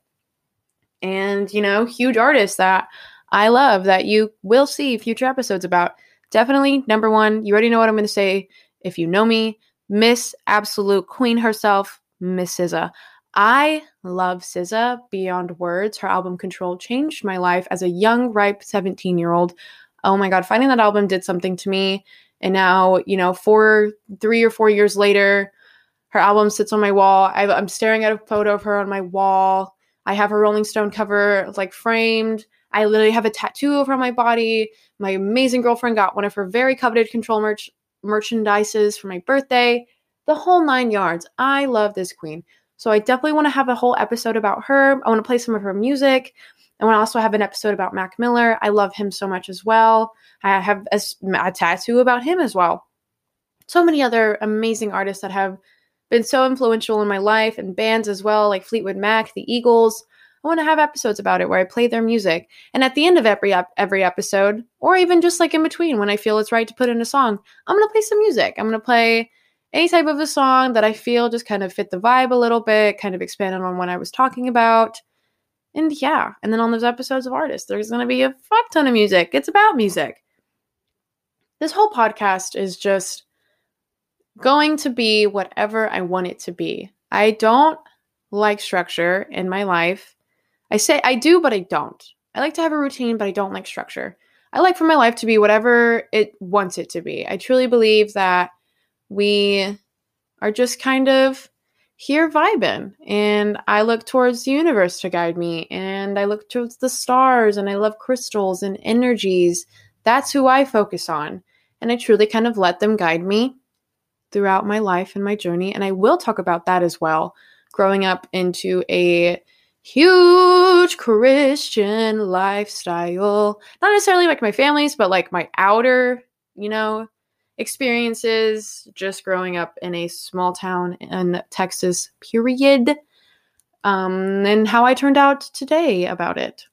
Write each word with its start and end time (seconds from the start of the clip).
And, 1.03 1.53
you 1.53 1.62
know, 1.62 1.86
huge 1.86 2.18
artists 2.18 2.58
that 2.58 2.88
I 3.32 3.50
love 3.50 3.86
that 3.86 4.06
you 4.06 4.32
will 4.44 4.68
see 4.68 4.98
future 4.98 5.26
episodes 5.26 5.66
about. 5.66 5.94
Definitely 6.32 6.84
number 6.88 7.10
one, 7.10 7.46
you 7.46 7.54
already 7.54 7.70
know 7.70 7.80
what 7.80 7.90
I'm 7.90 7.96
gonna 7.96 8.08
say. 8.08 8.50
If 8.82 8.98
you 8.98 9.08
know 9.08 9.26
me, 9.26 9.60
Miss 9.90 10.36
Absolute 10.48 11.08
Queen 11.08 11.38
herself, 11.38 12.02
Miss 12.20 12.56
SZA. 12.56 12.92
I 13.36 13.84
love 14.04 14.42
SZA 14.42 15.00
beyond 15.12 15.60
words. 15.60 15.98
Her 15.98 16.08
album 16.08 16.38
Control 16.38 16.78
changed 16.78 17.24
my 17.24 17.38
life 17.38 17.68
as 17.72 17.82
a 17.82 17.90
young, 17.90 18.34
ripe 18.34 18.64
17 18.64 19.18
year 19.18 19.32
old. 19.32 19.54
Oh 20.04 20.18
my 20.18 20.30
God, 20.30 20.46
finding 20.46 20.70
that 20.70 20.80
album 20.80 21.08
did 21.08 21.24
something 21.24 21.56
to 21.58 21.70
me. 21.70 22.06
And 22.42 22.54
now, 22.54 23.00
you 23.06 23.18
know, 23.18 23.34
four, 23.34 23.92
three 24.20 24.44
or 24.44 24.50
four 24.50 24.70
years 24.70 24.96
later, 24.96 25.52
her 26.10 26.20
album 26.20 26.50
sits 26.50 26.74
on 26.74 26.80
my 26.80 26.92
wall. 26.92 27.30
I, 27.34 27.46
am 27.46 27.68
staring 27.68 28.04
at 28.04 28.14
a 28.14 28.18
photo 28.18 28.54
of 28.54 28.64
her 28.64 28.80
on 28.80 28.90
my 28.90 29.02
wall. 29.02 29.76
I 30.06 30.14
have 30.14 30.32
her 30.32 30.40
Rolling 30.40 30.64
Stone 30.64 30.92
cover 30.92 31.52
like 31.56 31.74
framed. 31.74 32.46
I 32.72 32.86
literally 32.86 33.12
have 33.12 33.26
a 33.26 33.30
tattoo 33.30 33.76
over 33.76 33.98
my 33.98 34.12
body. 34.12 34.70
My 35.00 35.12
amazing 35.12 35.62
girlfriend 35.62 35.96
got 35.96 36.16
one 36.16 36.26
of 36.26 36.34
her 36.36 36.46
very 36.46 36.76
coveted 36.76 37.10
Control 37.10 37.42
merch 37.42 37.70
merchandises 38.06 38.98
for 38.98 39.08
my 39.08 39.22
birthday. 39.26 39.86
The 40.28 40.36
whole 40.36 40.64
nine 40.64 40.92
yards. 40.92 41.28
I 41.38 41.66
love 41.66 41.94
this 41.94 42.14
queen. 42.14 42.44
So 42.78 42.92
I 42.92 43.00
definitely 43.00 43.34
want 43.34 43.46
to 43.46 43.52
have 43.52 43.68
a 43.68 43.76
whole 43.76 43.96
episode 43.98 44.38
about 44.38 44.64
her. 44.66 45.02
I 45.04 45.10
want 45.10 45.20
to 45.20 45.28
play 45.28 45.38
some 45.38 45.56
of 45.56 45.62
her 45.62 45.74
music. 45.74 46.34
I 46.80 46.86
want 46.86 46.96
to 46.96 47.00
also 47.00 47.20
have 47.20 47.34
an 47.34 47.42
episode 47.42 47.74
about 47.74 47.94
Mac 47.94 48.18
Miller. 48.18 48.58
I 48.62 48.70
love 48.70 48.96
him 48.96 49.12
so 49.12 49.28
much 49.28 49.50
as 49.50 49.66
well. 49.66 50.14
I 50.44 50.62
have 50.62 50.88
a, 50.92 51.02
a 51.34 51.52
tattoo 51.52 52.00
about 52.00 52.24
him 52.24 52.40
as 52.40 52.56
well. 52.56 52.88
So 53.68 53.84
many 53.84 54.02
other 54.02 54.38
amazing 54.42 54.94
artists 54.94 55.22
that 55.22 55.32
have 55.32 55.58
been 56.10 56.24
so 56.24 56.46
influential 56.46 57.02
in 57.02 57.08
my 57.08 57.18
life 57.18 57.58
and 57.58 57.76
bands 57.76 58.08
as 58.08 58.24
well, 58.24 58.48
like 58.48 58.64
Fleetwood 58.64 58.98
Mac, 58.98 59.34
the 59.34 59.52
Eagles. 59.52 60.06
I 60.43 60.48
want 60.48 60.60
to 60.60 60.63
have 60.63 60.79
episodes 60.79 61.19
about 61.19 61.41
it 61.41 61.50
where 61.50 61.60
I 61.60 61.65
play 61.65 61.88
their 61.88 62.01
music. 62.01 62.50
And 62.74 62.84
at 62.84 62.96
the 62.96 63.05
end 63.05 63.17
of 63.17 63.25
every 63.25 63.53
ep- 63.53 63.72
every 63.77 64.03
episode, 64.03 64.63
or 64.79 64.96
even 64.96 65.22
just 65.22 65.39
like 65.39 65.53
in 65.53 65.63
between 65.63 66.00
when 66.00 66.10
I 66.10 66.17
feel 66.17 66.39
it's 66.39 66.51
right 66.51 66.67
to 66.67 66.74
put 66.74 66.89
in 66.89 67.01
a 67.01 67.05
song, 67.05 67.39
I'm 67.67 67.75
going 67.75 67.88
to 67.88 67.91
play 67.91 68.01
some 68.01 68.19
music. 68.19 68.55
I'm 68.58 68.65
going 68.67 68.79
to 68.79 68.86
play 68.86 69.31
any 69.74 69.89
type 69.89 70.08
of 70.08 70.19
a 70.19 70.27
song 70.27 70.74
that 70.74 70.84
I 70.84 70.93
feel 70.93 71.29
just 71.29 71.46
kind 71.46 71.63
of 71.63 71.74
fit 71.74 71.91
the 71.91 72.00
vibe 72.00 72.31
a 72.31 72.36
little 72.36 72.62
bit, 72.62 73.00
kind 73.00 73.15
of 73.15 73.22
expanded 73.22 73.62
on 73.62 73.77
what 73.77 73.89
I 73.89 73.98
was 73.98 74.12
talking 74.12 74.48
about. 74.48 74.98
And 75.75 75.91
yeah, 76.01 76.34
and 76.41 76.51
then 76.51 76.60
on 76.60 76.72
those 76.72 76.84
episodes 76.84 77.27
of 77.27 77.34
artists, 77.34 77.67
there's 77.67 77.89
going 77.89 78.01
to 78.01 78.08
be 78.08 78.24
a 78.24 78.34
fuck 78.50 78.72
ton 78.72 78.88
of 78.88 78.93
music. 78.93 79.29
It's 79.34 79.48
about 79.48 79.75
music. 79.75 80.23
This 81.60 81.71
whole 81.71 81.89
podcast 81.91 82.56
is 82.56 82.78
just 82.78 83.23
going 84.39 84.78
to 84.78 84.89
be 84.89 85.28
whatever 85.28 85.89
I 85.89 86.02
want 86.02 86.28
it 86.28 86.39
to 86.39 86.52
be. 86.52 86.91
I 87.12 87.32
don't 87.32 87.80
like 88.32 88.60
structure 88.60 89.28
in 89.30 89.49
my 89.49 89.63
life. 89.63 90.15
I 90.71 90.77
say 90.77 91.01
I 91.03 91.15
do, 91.15 91.41
but 91.41 91.53
I 91.53 91.60
don't. 91.60 92.03
I 92.36 92.39
like 92.39 92.53
to 92.55 92.62
have 92.62 92.71
a 92.71 92.77
routine, 92.77 93.17
but 93.17 93.27
I 93.27 93.32
don't 93.32 93.53
like 93.53 93.67
structure. 93.67 94.17
I 94.53 94.60
like 94.62 94.77
for 94.77 94.86
my 94.86 94.95
life 94.95 95.15
to 95.17 95.25
be 95.25 95.38
whatever 95.38 96.03
it 96.12 96.34
wants 96.39 96.77
it 96.77 96.89
to 96.91 97.01
be. 97.01 97.27
I 97.27 97.38
truly 97.38 97.67
believe 97.67 98.13
that 98.13 98.51
we 99.10 99.77
are 100.41 100.51
just 100.51 100.82
kind 100.82 101.08
of 101.08 101.49
here 101.97 102.29
vibing 102.29 102.93
and 103.05 103.58
I 103.67 103.82
look 103.82 104.05
towards 104.05 104.45
the 104.45 104.51
universe 104.51 105.01
to 105.01 105.10
guide 105.10 105.38
me 105.38 105.67
and 105.69 106.17
I 106.17 106.25
look 106.25 106.49
towards 106.49 106.77
the 106.77 106.88
stars 106.88 107.58
and 107.58 107.69
I 107.69 107.75
love 107.75 107.99
crystals 107.99 108.63
and 108.63 108.79
energies. 108.84 109.65
That's 110.05 110.32
who 110.32 110.47
I 110.47 110.63
focus 110.63 111.10
on. 111.10 111.43
And 111.82 111.91
I 111.91 111.97
truly 111.97 112.25
kind 112.25 112.47
of 112.47 112.58
let 112.58 112.79
them 112.79 112.95
guide 112.95 113.21
me 113.21 113.55
throughout 114.32 114.65
my 114.65 114.79
life 114.79 115.15
and 115.15 115.25
my 115.25 115.36
journey. 115.36 115.75
And 115.75 115.84
I 115.84 115.91
will 115.91 116.17
talk 116.17 116.39
about 116.39 116.65
that 116.67 116.84
as 116.84 117.01
well. 117.01 117.36
Growing 117.73 118.05
up 118.05 118.27
into 118.32 118.84
a 118.89 119.41
huge 119.93 120.97
Christian 120.97 122.19
lifestyle, 122.19 123.60
not 123.82 123.91
necessarily 123.91 124.28
like 124.28 124.41
my 124.41 124.52
family's, 124.52 124.95
but 124.95 125.10
like 125.10 125.32
my 125.32 125.49
outer, 125.58 126.23
you 126.56 126.69
know, 126.69 127.08
experiences 127.58 128.88
just 128.93 129.23
growing 129.23 129.58
up 129.58 129.78
in 129.82 129.95
a 129.95 130.08
small 130.08 130.54
town 130.54 130.93
in 131.02 131.41
Texas, 131.49 132.12
period. 132.21 132.95
Um, 133.84 134.45
and 134.45 134.67
how 134.67 134.86
I 134.86 134.93
turned 134.93 135.17
out 135.17 135.41
today 135.41 136.06
about 136.06 136.38
it. 136.38 136.65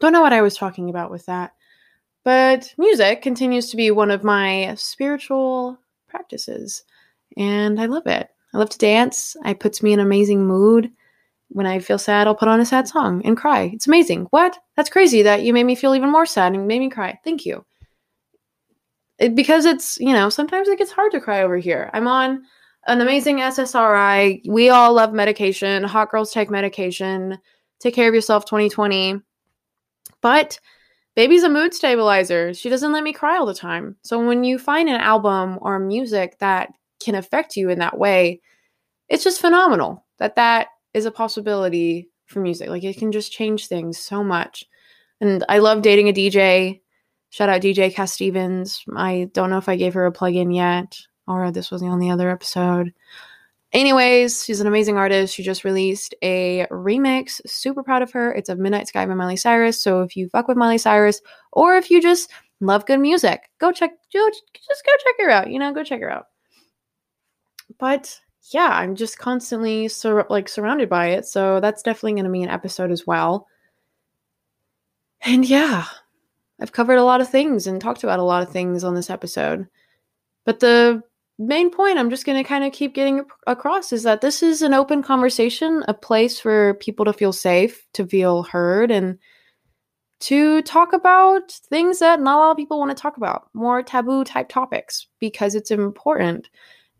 Don't 0.00 0.12
know 0.12 0.22
what 0.22 0.32
I 0.32 0.42
was 0.42 0.56
talking 0.56 0.88
about 0.88 1.10
with 1.10 1.26
that. 1.26 1.52
But 2.24 2.72
music 2.78 3.22
continues 3.22 3.70
to 3.70 3.76
be 3.76 3.90
one 3.90 4.10
of 4.10 4.24
my 4.24 4.74
spiritual 4.76 5.78
practices. 6.08 6.84
And 7.36 7.80
I 7.80 7.86
love 7.86 8.06
it. 8.06 8.28
I 8.54 8.58
love 8.58 8.70
to 8.70 8.78
dance. 8.78 9.36
It 9.44 9.60
puts 9.60 9.82
me 9.82 9.92
in 9.92 10.00
an 10.00 10.06
amazing 10.06 10.46
mood. 10.46 10.92
When 11.52 11.66
I 11.66 11.78
feel 11.78 11.98
sad, 11.98 12.26
I'll 12.26 12.34
put 12.34 12.48
on 12.48 12.60
a 12.60 12.66
sad 12.66 12.88
song 12.88 13.22
and 13.24 13.36
cry. 13.36 13.70
It's 13.74 13.86
amazing. 13.86 14.26
What? 14.30 14.58
That's 14.76 14.90
crazy 14.90 15.22
that 15.22 15.42
you 15.42 15.52
made 15.52 15.64
me 15.64 15.74
feel 15.74 15.94
even 15.94 16.10
more 16.10 16.26
sad 16.26 16.54
and 16.54 16.66
made 16.66 16.80
me 16.80 16.90
cry. 16.90 17.18
Thank 17.24 17.44
you. 17.44 17.64
It, 19.18 19.34
because 19.34 19.64
it's, 19.64 19.98
you 20.00 20.12
know, 20.12 20.30
sometimes 20.30 20.68
it 20.68 20.78
gets 20.78 20.90
hard 20.90 21.12
to 21.12 21.20
cry 21.20 21.42
over 21.42 21.58
here. 21.58 21.90
I'm 21.92 22.08
on 22.08 22.42
an 22.86 23.00
amazing 23.00 23.38
SSRI. 23.38 24.48
We 24.48 24.70
all 24.70 24.94
love 24.94 25.12
medication. 25.12 25.84
Hot 25.84 26.10
girls 26.10 26.32
take 26.32 26.50
medication. 26.50 27.38
Take 27.80 27.94
care 27.94 28.08
of 28.08 28.14
yourself 28.14 28.44
2020. 28.46 29.20
But 30.20 30.58
Baby's 31.14 31.42
a 31.42 31.48
mood 31.48 31.74
stabilizer. 31.74 32.54
She 32.54 32.70
doesn't 32.70 32.92
let 32.92 33.02
me 33.02 33.12
cry 33.12 33.36
all 33.36 33.46
the 33.46 33.54
time. 33.54 33.96
So 34.02 34.24
when 34.24 34.44
you 34.44 34.58
find 34.58 34.88
an 34.88 35.00
album 35.00 35.58
or 35.60 35.78
music 35.78 36.38
that 36.38 36.72
can 37.00 37.14
affect 37.14 37.56
you 37.56 37.68
in 37.68 37.80
that 37.80 37.98
way, 37.98 38.40
it's 39.08 39.24
just 39.24 39.40
phenomenal 39.40 40.06
that 40.18 40.36
that 40.36 40.68
is 40.94 41.06
a 41.06 41.10
possibility 41.10 42.08
for 42.26 42.40
music. 42.40 42.68
Like 42.68 42.84
it 42.84 42.96
can 42.96 43.12
just 43.12 43.32
change 43.32 43.66
things 43.66 43.98
so 43.98 44.22
much. 44.22 44.64
And 45.20 45.44
I 45.48 45.58
love 45.58 45.82
dating 45.82 46.08
a 46.08 46.12
DJ. 46.12 46.80
Shout 47.30 47.48
out 47.48 47.62
DJ 47.62 47.94
Cass 47.94 48.12
Stevens. 48.12 48.84
I 48.96 49.30
don't 49.32 49.50
know 49.50 49.58
if 49.58 49.68
I 49.68 49.76
gave 49.76 49.94
her 49.94 50.06
a 50.06 50.12
plug 50.12 50.34
in 50.34 50.50
yet, 50.50 50.98
or 51.26 51.50
this 51.50 51.70
was 51.70 51.82
on 51.82 51.98
the 51.98 52.10
other 52.10 52.28
episode. 52.30 52.92
Anyways, 53.72 54.44
she's 54.44 54.60
an 54.60 54.66
amazing 54.66 54.98
artist. 54.98 55.34
She 55.34 55.42
just 55.42 55.64
released 55.64 56.14
a 56.20 56.66
remix. 56.70 57.40
Super 57.46 57.82
proud 57.82 58.02
of 58.02 58.12
her. 58.12 58.30
It's 58.32 58.50
of 58.50 58.58
Midnight 58.58 58.88
Sky 58.88 59.06
by 59.06 59.14
Miley 59.14 59.36
Cyrus. 59.36 59.80
So 59.80 60.02
if 60.02 60.14
you 60.14 60.28
fuck 60.28 60.46
with 60.46 60.58
Miley 60.58 60.76
Cyrus, 60.76 61.22
or 61.52 61.76
if 61.76 61.90
you 61.90 62.02
just 62.02 62.30
love 62.60 62.84
good 62.84 63.00
music, 63.00 63.48
go 63.58 63.72
check, 63.72 63.92
just 64.12 64.42
go 64.84 64.92
check 65.04 65.14
her 65.20 65.30
out. 65.30 65.50
You 65.50 65.58
know, 65.58 65.72
go 65.72 65.84
check 65.84 66.00
her 66.00 66.10
out. 66.10 66.26
But 67.78 68.20
yeah, 68.50 68.68
I'm 68.68 68.96
just 68.96 69.18
constantly 69.18 69.88
sur- 69.88 70.26
like 70.28 70.48
surrounded 70.48 70.88
by 70.88 71.08
it. 71.08 71.26
So 71.26 71.60
that's 71.60 71.82
definitely 71.82 72.14
going 72.14 72.24
to 72.24 72.30
be 72.30 72.42
an 72.42 72.48
episode 72.48 72.90
as 72.90 73.06
well. 73.06 73.46
And 75.20 75.44
yeah, 75.44 75.86
I've 76.60 76.72
covered 76.72 76.96
a 76.98 77.04
lot 77.04 77.20
of 77.20 77.28
things 77.28 77.66
and 77.66 77.80
talked 77.80 78.02
about 78.02 78.18
a 78.18 78.24
lot 78.24 78.42
of 78.42 78.50
things 78.50 78.84
on 78.84 78.94
this 78.94 79.10
episode. 79.10 79.68
But 80.44 80.60
the 80.60 81.02
main 81.38 81.70
point 81.70 81.98
I'm 81.98 82.10
just 82.10 82.26
going 82.26 82.42
to 82.42 82.48
kind 82.48 82.64
of 82.64 82.72
keep 82.72 82.94
getting 82.94 83.24
across 83.46 83.92
is 83.92 84.02
that 84.02 84.20
this 84.20 84.42
is 84.42 84.62
an 84.62 84.74
open 84.74 85.02
conversation, 85.02 85.84
a 85.88 85.94
place 85.94 86.40
for 86.40 86.74
people 86.74 87.04
to 87.04 87.12
feel 87.12 87.32
safe, 87.32 87.86
to 87.94 88.06
feel 88.06 88.42
heard, 88.42 88.90
and 88.90 89.18
to 90.20 90.62
talk 90.62 90.92
about 90.92 91.50
things 91.50 91.98
that 91.98 92.20
not 92.20 92.36
a 92.36 92.38
lot 92.38 92.50
of 92.52 92.56
people 92.56 92.78
want 92.78 92.96
to 92.96 93.00
talk 93.00 93.16
about, 93.16 93.48
more 93.54 93.82
taboo 93.82 94.22
type 94.24 94.48
topics, 94.48 95.06
because 95.18 95.54
it's 95.54 95.70
important. 95.70 96.48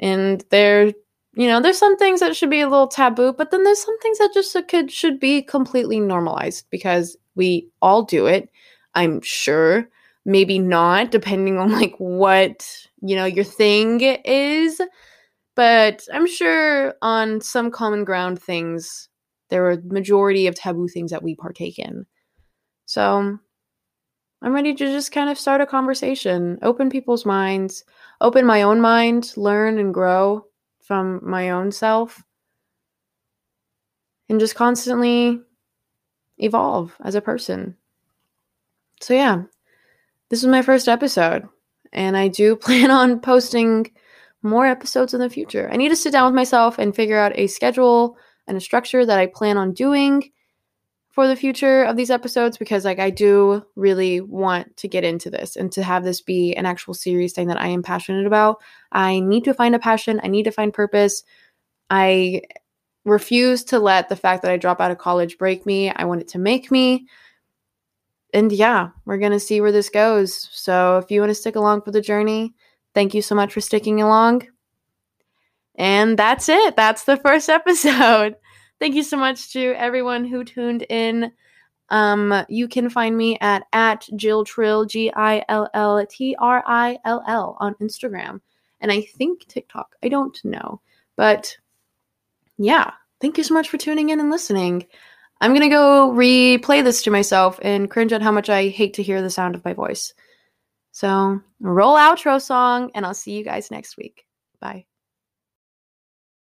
And 0.00 0.44
there, 0.50 0.92
you 1.34 1.46
know, 1.46 1.60
there's 1.60 1.78
some 1.78 1.96
things 1.96 2.20
that 2.20 2.36
should 2.36 2.50
be 2.50 2.60
a 2.60 2.68
little 2.68 2.88
taboo, 2.88 3.32
but 3.32 3.50
then 3.50 3.64
there's 3.64 3.82
some 3.82 3.98
things 4.00 4.18
that 4.18 4.30
just 4.34 4.56
could 4.68 4.90
should 4.90 5.18
be 5.18 5.42
completely 5.42 5.98
normalized 5.98 6.66
because 6.70 7.16
we 7.34 7.68
all 7.80 8.02
do 8.02 8.26
it. 8.26 8.50
I'm 8.94 9.20
sure 9.22 9.88
maybe 10.24 10.58
not, 10.58 11.10
depending 11.10 11.58
on 11.58 11.72
like 11.72 11.94
what, 11.98 12.86
you 13.00 13.16
know, 13.16 13.24
your 13.24 13.44
thing 13.44 14.00
is. 14.02 14.80
But 15.56 16.02
I'm 16.12 16.26
sure 16.26 16.94
on 17.02 17.40
some 17.40 17.70
common 17.70 18.04
ground 18.04 18.40
things, 18.42 19.08
there 19.50 19.68
are 19.70 19.78
majority 19.84 20.46
of 20.46 20.54
taboo 20.54 20.88
things 20.88 21.10
that 21.10 21.22
we 21.22 21.34
partake 21.34 21.78
in. 21.78 22.06
So 22.86 23.38
I'm 24.42 24.52
ready 24.52 24.74
to 24.74 24.86
just 24.86 25.12
kind 25.12 25.30
of 25.30 25.38
start 25.38 25.60
a 25.60 25.66
conversation, 25.66 26.58
open 26.62 26.90
people's 26.90 27.24
minds, 27.24 27.84
open 28.20 28.44
my 28.44 28.62
own 28.62 28.80
mind, 28.80 29.32
learn 29.36 29.78
and 29.78 29.94
grow 29.94 30.44
from 30.92 31.20
my 31.22 31.48
own 31.48 31.72
self, 31.72 32.22
and 34.28 34.38
just 34.38 34.54
constantly 34.54 35.40
evolve 36.36 36.94
as 37.02 37.14
a 37.14 37.22
person. 37.22 37.78
So, 39.00 39.14
yeah, 39.14 39.44
this 40.28 40.42
is 40.42 40.48
my 40.48 40.60
first 40.60 40.88
episode, 40.88 41.48
and 41.94 42.14
I 42.14 42.28
do 42.28 42.56
plan 42.66 42.90
on 42.90 43.20
posting 43.20 43.90
more 44.42 44.66
episodes 44.66 45.14
in 45.14 45.20
the 45.20 45.30
future. 45.30 45.70
I 45.72 45.76
need 45.78 45.88
to 45.88 45.96
sit 45.96 46.12
down 46.12 46.26
with 46.26 46.34
myself 46.34 46.78
and 46.78 46.94
figure 46.94 47.18
out 47.18 47.32
a 47.38 47.46
schedule 47.46 48.18
and 48.46 48.58
a 48.58 48.60
structure 48.60 49.06
that 49.06 49.18
I 49.18 49.28
plan 49.28 49.56
on 49.56 49.72
doing 49.72 50.30
for 51.12 51.28
the 51.28 51.36
future 51.36 51.84
of 51.84 51.96
these 51.96 52.10
episodes 52.10 52.56
because 52.56 52.84
like 52.84 52.98
I 52.98 53.10
do 53.10 53.64
really 53.76 54.20
want 54.20 54.76
to 54.78 54.88
get 54.88 55.04
into 55.04 55.30
this 55.30 55.56
and 55.56 55.70
to 55.72 55.82
have 55.82 56.04
this 56.04 56.22
be 56.22 56.54
an 56.54 56.66
actual 56.66 56.94
serious 56.94 57.34
thing 57.34 57.48
that 57.48 57.60
I 57.60 57.68
am 57.68 57.82
passionate 57.82 58.26
about. 58.26 58.62
I 58.90 59.20
need 59.20 59.44
to 59.44 59.54
find 59.54 59.74
a 59.74 59.78
passion, 59.78 60.20
I 60.24 60.28
need 60.28 60.44
to 60.44 60.50
find 60.50 60.72
purpose. 60.72 61.22
I 61.90 62.42
refuse 63.04 63.64
to 63.64 63.78
let 63.78 64.08
the 64.08 64.16
fact 64.16 64.42
that 64.42 64.50
I 64.50 64.56
drop 64.56 64.80
out 64.80 64.90
of 64.90 64.98
college 64.98 65.36
break 65.36 65.66
me. 65.66 65.90
I 65.90 66.04
want 66.04 66.22
it 66.22 66.28
to 66.28 66.38
make 66.38 66.70
me. 66.70 67.06
And 68.32 68.50
yeah, 68.50 68.90
we're 69.04 69.18
going 69.18 69.32
to 69.32 69.40
see 69.40 69.60
where 69.60 69.72
this 69.72 69.90
goes. 69.90 70.48
So 70.52 70.96
if 70.96 71.10
you 71.10 71.20
want 71.20 71.30
to 71.30 71.34
stick 71.34 71.56
along 71.56 71.82
for 71.82 71.90
the 71.90 72.00
journey, 72.00 72.54
thank 72.94 73.12
you 73.12 73.20
so 73.20 73.34
much 73.34 73.52
for 73.52 73.60
sticking 73.60 74.00
along. 74.00 74.46
And 75.74 76.18
that's 76.18 76.48
it. 76.48 76.76
That's 76.76 77.04
the 77.04 77.18
first 77.18 77.48
episode. 77.50 78.36
Thank 78.82 78.96
you 78.96 79.04
so 79.04 79.16
much 79.16 79.52
to 79.52 79.74
everyone 79.74 80.24
who 80.24 80.42
tuned 80.42 80.84
in. 80.88 81.30
Um, 81.90 82.44
you 82.48 82.66
can 82.66 82.90
find 82.90 83.16
me 83.16 83.38
at 83.40 83.62
at 83.72 84.08
Gill 84.16 84.42
Trill, 84.42 84.86
G 84.86 85.08
I 85.14 85.44
L 85.48 85.70
L 85.72 86.04
T 86.04 86.34
R 86.40 86.64
I 86.66 86.98
L 87.04 87.22
L 87.28 87.56
on 87.60 87.76
Instagram. 87.76 88.40
And 88.80 88.90
I 88.90 89.02
think 89.02 89.46
TikTok. 89.46 89.94
I 90.02 90.08
don't 90.08 90.36
know. 90.44 90.80
But 91.14 91.56
yeah, 92.58 92.90
thank 93.20 93.38
you 93.38 93.44
so 93.44 93.54
much 93.54 93.68
for 93.68 93.78
tuning 93.78 94.08
in 94.08 94.18
and 94.18 94.32
listening. 94.32 94.88
I'm 95.40 95.54
to 95.54 95.68
go 95.68 96.10
replay 96.10 96.82
this 96.82 97.04
to 97.04 97.12
myself 97.12 97.60
and 97.62 97.88
cringe 97.88 98.12
at 98.12 98.20
how 98.20 98.32
much 98.32 98.50
I 98.50 98.66
hate 98.66 98.94
to 98.94 99.04
hear 99.04 99.22
the 99.22 99.30
sound 99.30 99.54
of 99.54 99.64
my 99.64 99.74
voice. 99.74 100.12
So, 100.90 101.40
roll 101.60 101.94
outro 101.94 102.42
song, 102.42 102.90
and 102.96 103.06
I'll 103.06 103.14
see 103.14 103.38
you 103.38 103.44
guys 103.44 103.70
next 103.70 103.96
week. 103.96 104.26
Bye. 104.58 104.86